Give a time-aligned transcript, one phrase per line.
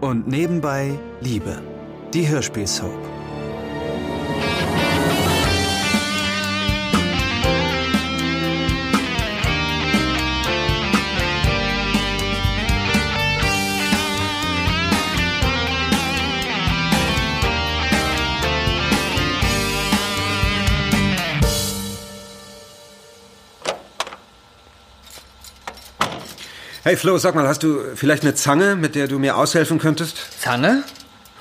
[0.00, 1.62] Und nebenbei Liebe.
[2.14, 3.19] Die Hörspielsoap.
[26.82, 30.16] Hey Flo, sag mal, hast du vielleicht eine Zange, mit der du mir aushelfen könntest?
[30.40, 30.82] Zange?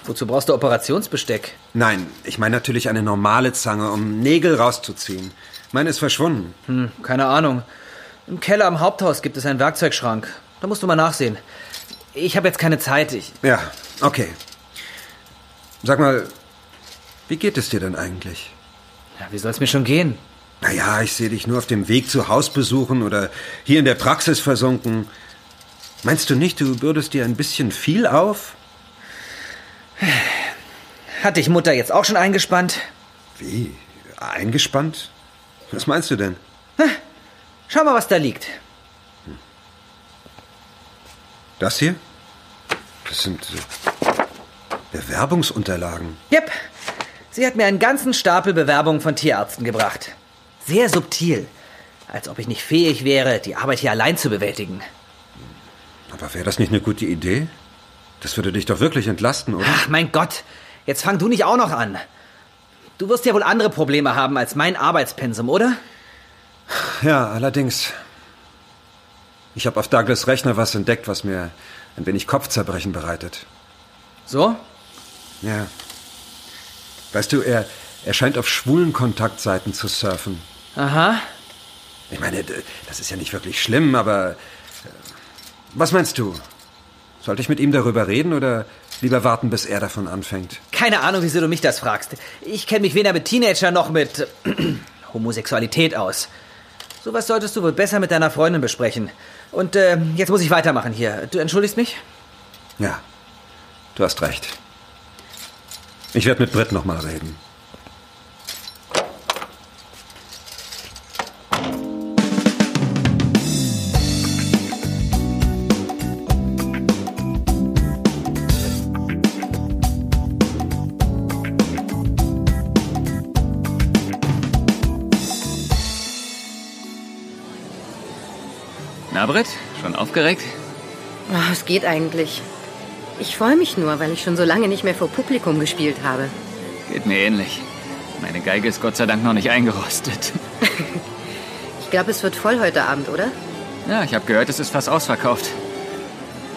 [0.04, 1.54] Wozu brauchst du Operationsbesteck?
[1.74, 5.32] Nein, ich meine natürlich eine normale Zange, um Nägel rauszuziehen.
[5.72, 6.54] Meine ist verschwunden.
[6.66, 7.64] Hm, keine Ahnung.
[8.28, 10.28] Im Keller am Haupthaus gibt es einen Werkzeugschrank.
[10.60, 11.38] Da musst du mal nachsehen.
[12.14, 13.14] Ich habe jetzt keine Zeit.
[13.14, 13.60] Ich Ja,
[14.02, 14.28] okay.
[15.84, 16.26] Sag mal,
[17.30, 18.52] wie geht es dir denn eigentlich?
[19.20, 20.18] ja, wie soll es mir schon gehen?
[20.62, 23.30] Naja, ich sehe dich nur auf dem Weg zu Hausbesuchen oder
[23.64, 25.08] hier in der Praxis versunken.
[26.04, 28.56] Meinst du nicht, du bürdest dir ein bisschen viel auf?
[31.24, 32.80] Hat dich Mutter jetzt auch schon eingespannt?
[33.38, 33.76] Wie?
[34.18, 35.12] Eingespannt?
[35.72, 36.38] Was meinst du denn?
[37.68, 38.48] Schau mal, was da liegt.
[41.60, 41.96] Das hier?
[43.08, 46.18] Das sind äh, Bewerbungsunterlagen.
[46.32, 46.52] Yep.
[47.32, 50.16] Sie hat mir einen ganzen Stapel Bewerbungen von Tierärzten gebracht.
[50.66, 51.48] Sehr subtil.
[52.08, 54.82] Als ob ich nicht fähig wäre, die Arbeit hier allein zu bewältigen.
[56.20, 57.48] Aber wäre das nicht eine gute Idee?
[58.22, 59.66] Das würde dich doch wirklich entlasten, oder?
[59.68, 60.44] Ach, mein Gott.
[60.86, 61.98] Jetzt fang du nicht auch noch an.
[62.98, 65.78] Du wirst ja wohl andere Probleme haben als mein Arbeitspensum, oder?
[67.02, 67.94] Ja, allerdings.
[69.56, 71.52] Ich habe auf Douglas Rechner was entdeckt, was mir
[71.96, 73.46] ein wenig Kopfzerbrechen bereitet.
[74.26, 74.56] So?
[75.42, 75.68] Ja.
[77.14, 77.66] Weißt du, er,
[78.06, 80.42] er scheint auf schwulen Kontaktseiten zu surfen.
[80.76, 81.22] Aha.
[82.12, 82.44] Ich meine,
[82.88, 84.36] das ist ja nicht wirklich schlimm, aber...
[85.74, 86.36] Was meinst du?
[87.22, 88.66] Sollte ich mit ihm darüber reden oder
[89.02, 90.60] lieber warten, bis er davon anfängt?
[90.72, 92.16] Keine Ahnung, wieso du mich das fragst.
[92.42, 94.28] Ich kenne mich weder mit Teenager noch mit
[95.14, 96.30] Homosexualität aus.
[97.04, 99.10] Sowas solltest du wohl besser mit deiner Freundin besprechen.
[99.52, 101.28] Und äh, jetzt muss ich weitermachen hier.
[101.32, 101.98] Du entschuldigst mich?
[102.78, 103.00] Ja,
[103.96, 104.48] du hast recht.
[106.14, 107.36] Ich werde mit Britt noch mal reden.
[129.30, 129.48] Na, Britt,
[129.80, 130.42] schon aufgeregt?
[131.32, 132.42] Ah, es geht eigentlich.
[133.20, 136.30] Ich freue mich nur, weil ich schon so lange nicht mehr vor Publikum gespielt habe.
[136.92, 137.62] Geht mir ähnlich.
[138.22, 140.34] Meine Geige ist Gott sei Dank noch nicht eingerostet.
[141.82, 143.28] Ich glaube, es wird voll heute Abend, oder?
[143.88, 145.46] Ja, ich habe gehört, es ist fast ausverkauft.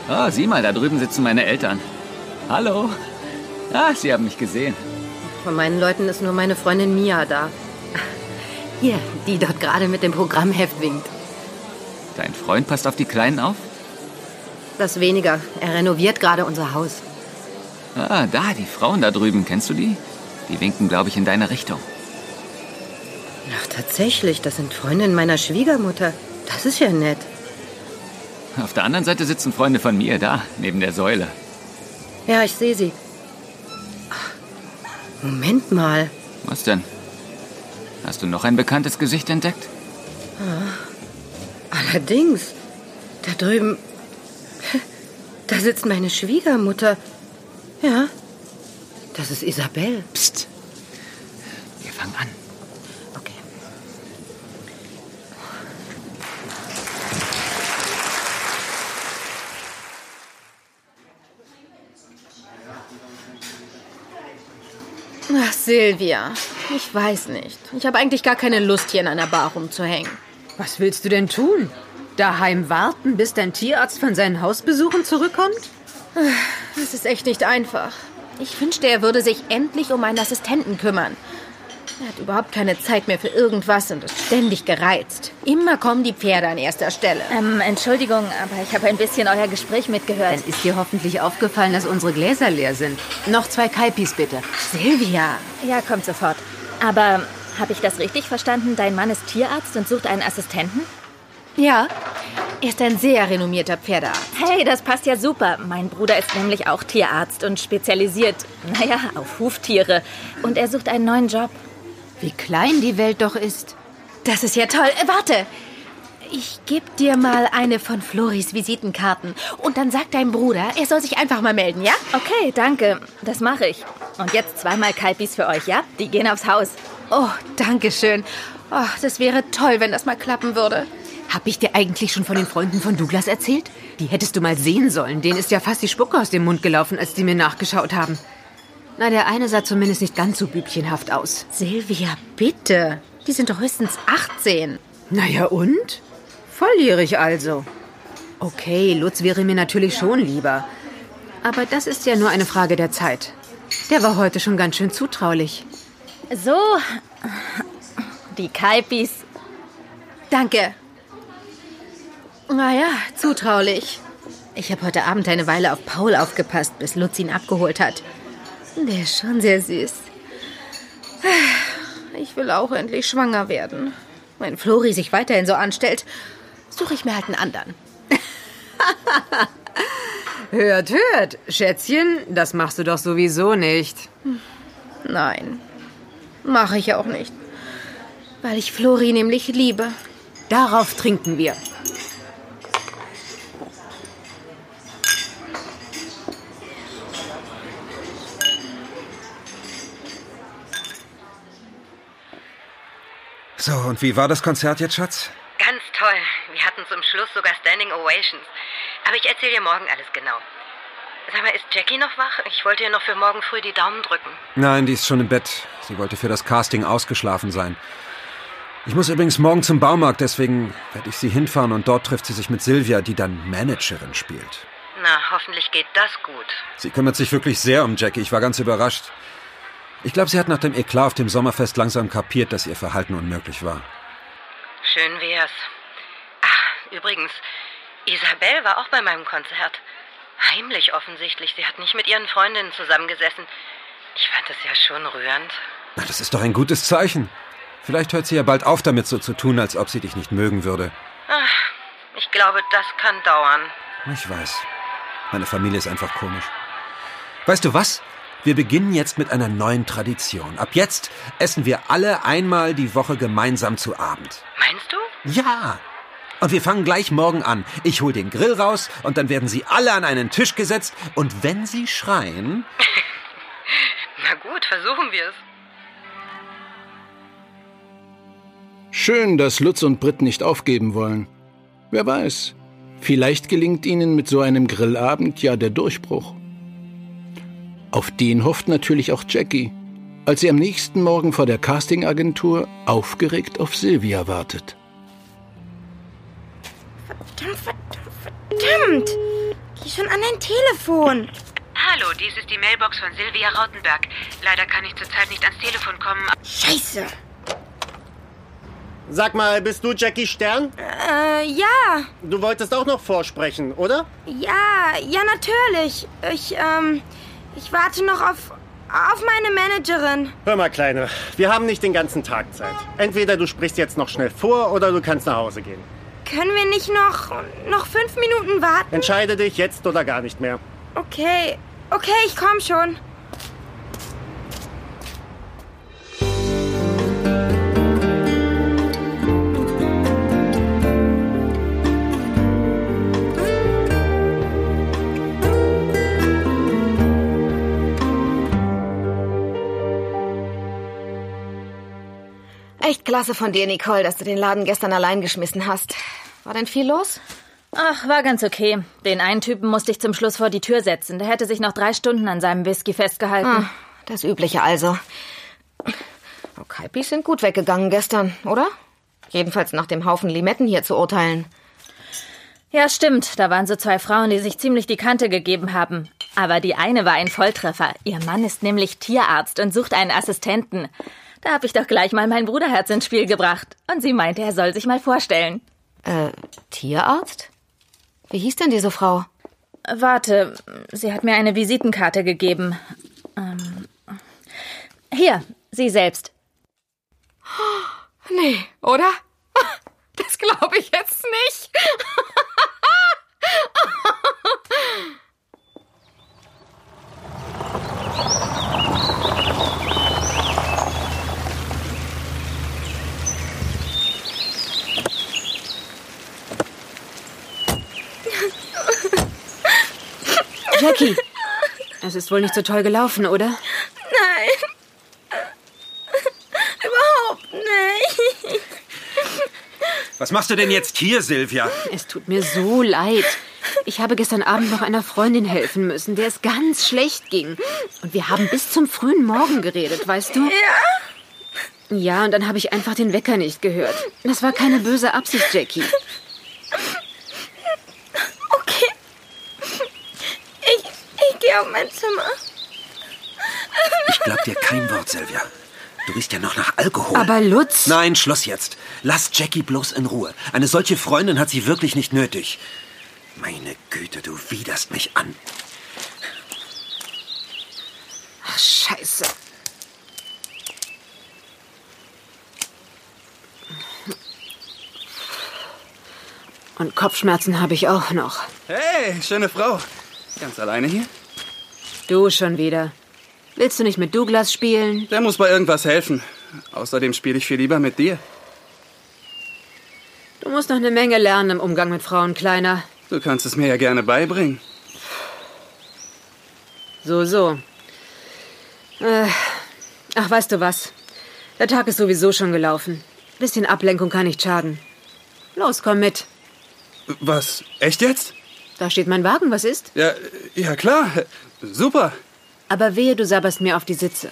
[0.09, 1.79] Oh, sieh mal, da drüben sitzen meine Eltern.
[2.49, 2.89] Hallo.
[3.75, 4.75] Ah, sie haben mich gesehen.
[5.45, 7.51] Von meinen Leuten ist nur meine Freundin Mia da.
[8.81, 11.07] Hier, die dort gerade mit dem Programmheft winkt.
[12.17, 13.57] Dein Freund passt auf die Kleinen auf?
[14.79, 15.41] Das weniger.
[15.61, 17.03] Er renoviert gerade unser Haus.
[17.97, 19.97] Ah, da, die Frauen da drüben, kennst du die?
[20.49, 21.79] Die winken, glaube ich, in deine Richtung.
[23.55, 26.13] Ach, tatsächlich, das sind Freundinnen meiner Schwiegermutter.
[26.47, 27.19] Das ist ja nett.
[28.63, 31.29] Auf der anderen Seite sitzen Freunde von mir, da, neben der Säule.
[32.27, 32.93] Ja, ich sehe sie.
[35.23, 36.11] Moment mal.
[36.45, 36.83] Was denn?
[38.05, 39.69] Hast du noch ein bekanntes Gesicht entdeckt?
[41.93, 42.55] Allerdings.
[43.23, 43.77] Da drüben.
[45.49, 46.97] Da sitzt meine Schwiegermutter.
[47.83, 48.09] Ja.
[49.15, 50.03] Das ist Isabel.
[50.15, 50.47] Psst.
[51.83, 52.29] Wir fangen an.
[53.15, 53.33] Okay.
[65.35, 66.33] Ach, Silvia,
[66.75, 67.59] ich weiß nicht.
[67.77, 70.32] Ich habe eigentlich gar keine Lust, hier in einer Bar rumzuhängen.
[70.59, 71.71] Was willst du denn tun?
[72.17, 75.57] Daheim warten, bis dein Tierarzt von seinen Hausbesuchen zurückkommt?
[76.77, 77.93] Das ist echt nicht einfach.
[78.39, 81.17] Ich wünschte, er würde sich endlich um einen Assistenten kümmern.
[82.01, 85.31] Er hat überhaupt keine Zeit mehr für irgendwas und ist ständig gereizt.
[85.45, 87.21] Immer kommen die Pferde an erster Stelle.
[87.37, 90.33] Ähm, Entschuldigung, aber ich habe ein bisschen euer Gespräch mitgehört.
[90.41, 92.99] Dann ist dir hoffentlich aufgefallen, dass unsere Gläser leer sind.
[93.27, 94.43] Noch zwei Kaipis, bitte.
[94.73, 96.37] Silvia, Ja, kommt sofort.
[96.85, 97.23] Aber
[97.59, 98.77] habe ich das richtig verstanden?
[98.77, 100.81] Dein Mann ist Tierarzt und sucht einen Assistenten?
[101.57, 101.87] ja,
[102.61, 104.23] er ist ein sehr renommierter Pferdearzt.
[104.39, 105.59] Hey, das passt ja super.
[105.67, 108.37] Mein Bruder ist nämlich auch Tierarzt und spezialisiert,
[108.79, 110.03] naja, auf Huftiere.
[110.43, 111.51] Und er sucht einen neuen Job.
[112.21, 113.77] Wie klein die Welt doch ist.
[114.25, 114.89] Das ist ja toll.
[115.03, 115.47] Äh, warte,
[116.31, 119.35] ich gebe dir mal eine von Floris Visitenkarten.
[119.59, 121.93] Und dann sagt dein Bruder, er soll sich einfach mal melden, ja?
[122.13, 123.01] Okay, danke.
[123.23, 123.85] Das mache ich.
[124.19, 125.83] Und jetzt zweimal Kalpis für euch, ja?
[125.99, 126.71] Die gehen aufs Haus.
[127.15, 128.25] Oh, danke schön.
[128.71, 130.87] Oh, das wäre toll, wenn das mal klappen würde.
[131.29, 133.71] Hab ich dir eigentlich schon von den Freunden von Douglas erzählt?
[133.99, 135.21] Die hättest du mal sehen sollen.
[135.21, 138.19] Denen ist ja fast die Spucke aus dem Mund gelaufen, als die mir nachgeschaut haben.
[138.97, 141.45] Na, der eine sah zumindest nicht ganz so bübchenhaft aus.
[141.51, 143.03] Silvia, bitte.
[143.27, 144.79] Die sind doch höchstens 18.
[145.11, 146.01] Naja, und?
[146.51, 147.67] Volljährig also.
[148.39, 150.67] Okay, Lutz wäre mir natürlich schon lieber.
[151.43, 153.35] Aber das ist ja nur eine Frage der Zeit.
[153.91, 155.67] Der war heute schon ganz schön zutraulich.
[156.35, 156.57] So,
[158.39, 159.25] die Kalpis.
[160.31, 160.75] Danke.
[162.49, 164.01] Naja, zutraulich.
[164.55, 168.03] Ich habe heute Abend eine Weile auf Paul aufgepasst, bis Lutz ihn abgeholt hat.
[168.77, 169.93] Der ist schon sehr süß.
[172.19, 173.93] Ich will auch endlich schwanger werden.
[174.39, 176.07] Wenn Flori sich weiterhin so anstellt,
[176.71, 177.75] suche ich mir halt einen anderen.
[180.51, 181.39] hört, hört.
[181.49, 184.09] Schätzchen, das machst du doch sowieso nicht.
[185.05, 185.61] Nein,
[186.45, 187.33] mache ich auch nicht.
[188.43, 189.93] Weil ich Flori nämlich liebe.
[190.49, 191.57] Darauf trinken wir.
[203.57, 205.31] So, und wie war das Konzert jetzt, Schatz?
[205.59, 206.09] Ganz toll.
[206.53, 208.43] Wir hatten zum Schluss sogar Standing Ovations.
[209.07, 210.37] Aber ich erzähle dir morgen alles genau.
[211.33, 212.41] Sag mal, ist Jackie noch wach?
[212.47, 214.29] Ich wollte ihr noch für morgen früh die Daumen drücken.
[214.57, 215.49] Nein, die ist schon im Bett.
[215.83, 217.77] Sie wollte für das Casting ausgeschlafen sein.
[218.85, 222.33] Ich muss übrigens morgen zum Baumarkt, deswegen werde ich sie hinfahren und dort trifft sie
[222.33, 224.67] sich mit Silvia, die dann Managerin spielt.
[225.01, 226.47] Na, hoffentlich geht das gut.
[226.77, 228.21] Sie kümmert sich wirklich sehr um Jackie.
[228.21, 229.05] Ich war ganz überrascht.
[230.05, 233.15] Ich glaube, sie hat nach dem Eklat auf dem Sommerfest langsam kapiert, dass ihr Verhalten
[233.15, 233.83] unmöglich war.
[234.95, 235.51] Schön wär's.
[236.41, 237.31] Ach, übrigens,
[238.05, 239.81] Isabel war auch bei meinem Konzert.
[240.51, 241.55] Heimlich offensichtlich.
[241.57, 243.47] Sie hat nicht mit ihren Freundinnen zusammengesessen.
[244.15, 245.53] Ich fand es ja schon rührend.
[245.97, 247.29] Na, das ist doch ein gutes Zeichen.
[247.83, 250.33] Vielleicht hört sie ja bald auf damit so zu tun, als ob sie dich nicht
[250.33, 250.93] mögen würde.
[251.29, 253.61] Ach, ich glaube, das kann dauern.
[254.13, 254.57] Ich weiß.
[255.33, 256.45] Meine Familie ist einfach komisch.
[257.47, 258.03] Weißt du was?
[258.45, 260.59] Wir beginnen jetzt mit einer neuen Tradition.
[260.59, 264.43] Ab jetzt essen wir alle einmal die Woche gemeinsam zu Abend.
[264.59, 265.31] Meinst du?
[265.31, 265.79] Ja.
[266.41, 267.65] Und wir fangen gleich morgen an.
[267.85, 271.45] Ich hol den Grill raus und dann werden sie alle an einen Tisch gesetzt und
[271.45, 272.65] wenn sie schreien.
[274.33, 275.35] Na gut, versuchen wir es.
[278.91, 281.27] Schön, dass Lutz und Britt nicht aufgeben wollen.
[281.91, 282.55] Wer weiß,
[283.01, 286.35] vielleicht gelingt ihnen mit so einem Grillabend ja der Durchbruch.
[287.91, 289.71] Auf den hofft natürlich auch Jackie,
[290.25, 294.77] als sie am nächsten Morgen vor der Castingagentur aufgeregt auf Silvia wartet.
[297.07, 297.99] Verdammt, verdammt,
[298.49, 299.11] verdammt!
[299.83, 301.29] Geh schon an dein Telefon.
[301.91, 304.03] Hallo, dies ist die Mailbox von Silvia Rautenberg.
[304.45, 306.23] Leider kann ich zurzeit nicht ans Telefon kommen.
[306.45, 307.07] Scheiße!
[309.11, 310.73] Sag mal, bist du Jackie Stern?
[310.79, 312.05] Äh, ja.
[312.23, 314.07] Du wolltest auch noch vorsprechen, oder?
[314.27, 316.07] Ja, ja, natürlich.
[316.33, 317.03] Ich, ähm,
[317.57, 318.53] ich warte noch auf,
[318.89, 320.33] auf meine Managerin.
[320.45, 322.77] Hör mal, Kleine, wir haben nicht den ganzen Tag Zeit.
[322.97, 325.83] Entweder du sprichst jetzt noch schnell vor oder du kannst nach Hause gehen.
[326.25, 327.33] Können wir nicht noch,
[327.69, 328.95] noch fünf Minuten warten?
[328.95, 330.61] Entscheide dich jetzt oder gar nicht mehr.
[330.95, 331.59] Okay,
[331.95, 332.97] okay, ich komm schon.
[352.81, 355.95] Echt klasse von dir, Nicole, dass du den Laden gestern allein geschmissen hast.
[356.45, 357.21] War denn viel los?
[357.75, 358.83] Ach, war ganz okay.
[359.05, 361.19] Den einen Typen musste ich zum Schluss vor die Tür setzen.
[361.19, 363.49] Der hätte sich noch drei Stunden an seinem Whisky festgehalten.
[363.49, 363.71] Ah,
[364.07, 364.99] das Übliche also.
[366.61, 368.69] Oh, Kalpis sind gut weggegangen gestern, oder?
[369.31, 371.47] Jedenfalls nach dem Haufen Limetten hier zu urteilen.
[372.71, 373.39] Ja, stimmt.
[373.39, 376.11] Da waren so zwei Frauen, die sich ziemlich die Kante gegeben haben.
[376.35, 377.95] Aber die eine war ein Volltreffer.
[378.05, 380.89] Ihr Mann ist nämlich Tierarzt und sucht einen Assistenten.
[381.41, 383.77] Da habe ich doch gleich mal mein Bruderherz ins Spiel gebracht.
[383.93, 385.61] Und sie meinte, er soll sich mal vorstellen.
[386.05, 386.31] Äh,
[386.71, 387.52] Tierarzt?
[388.33, 389.27] Wie hieß denn diese Frau?
[389.95, 390.57] Warte,
[390.91, 392.79] sie hat mir eine Visitenkarte gegeben.
[393.37, 393.87] Ähm,
[395.13, 396.33] hier, sie selbst.
[398.31, 399.11] Nee, oder?
[400.17, 401.71] Das glaube ich jetzt nicht.
[420.83, 421.17] Jackie,
[422.03, 423.47] es ist wohl nicht so toll gelaufen, oder?
[423.47, 424.49] Nein.
[426.83, 428.61] Überhaupt nicht.
[430.19, 431.71] Was machst du denn jetzt hier, Silvia?
[431.93, 433.25] Es tut mir so leid.
[433.85, 437.57] Ich habe gestern Abend noch einer Freundin helfen müssen, der es ganz schlecht ging.
[438.03, 440.45] Und wir haben bis zum frühen Morgen geredet, weißt du?
[440.47, 441.97] Ja?
[441.97, 443.95] Ja, und dann habe ich einfach den Wecker nicht gehört.
[444.25, 445.85] Das war keine böse Absicht, Jackie.
[448.51, 448.87] Okay.
[450.63, 450.85] Ich,
[451.53, 452.25] ich gehe auf mein Zimmer.
[454.09, 455.41] Ich glaub dir kein Wort, Silvia.
[456.07, 457.17] Du riechst ja noch nach Alkohol.
[457.17, 457.87] Aber Lutz.
[457.87, 458.77] Nein, Schluss jetzt.
[459.03, 460.35] Lass Jackie bloß in Ruhe.
[460.53, 462.59] Eine solche Freundin hat sie wirklich nicht nötig.
[463.37, 465.35] Meine Güte, du widerst mich an.
[468.47, 469.25] Ach, scheiße.
[476.79, 478.41] Und Kopfschmerzen habe ich auch noch.
[478.67, 479.79] Hey, schöne Frau.
[480.41, 481.07] Ganz alleine hier?
[482.13, 482.93] Du schon wieder.
[483.57, 485.09] Willst du nicht mit Douglas spielen?
[485.09, 486.23] Der muss bei irgendwas helfen.
[486.73, 488.19] Außerdem spiele ich viel lieber mit dir.
[490.43, 492.83] Du musst noch eine Menge lernen im Umgang mit Frauen, Kleiner.
[493.09, 494.61] Du kannst es mir ja gerne beibringen.
[497.03, 497.59] So, so.
[499.01, 499.29] Äh,
[500.15, 500.93] ach, weißt du was?
[501.59, 503.03] Der Tag ist sowieso schon gelaufen.
[503.39, 504.79] Bisschen Ablenkung kann nicht schaden.
[505.57, 506.27] Los, komm mit.
[507.21, 507.65] Was?
[507.81, 508.35] Echt jetzt?
[508.83, 509.93] Da steht mein Wagen, was ist?
[509.95, 510.11] Ja,
[510.57, 511.09] ja klar.
[511.63, 512.13] Super.
[512.69, 514.29] Aber wehe, du sabberst mir auf die Sitze.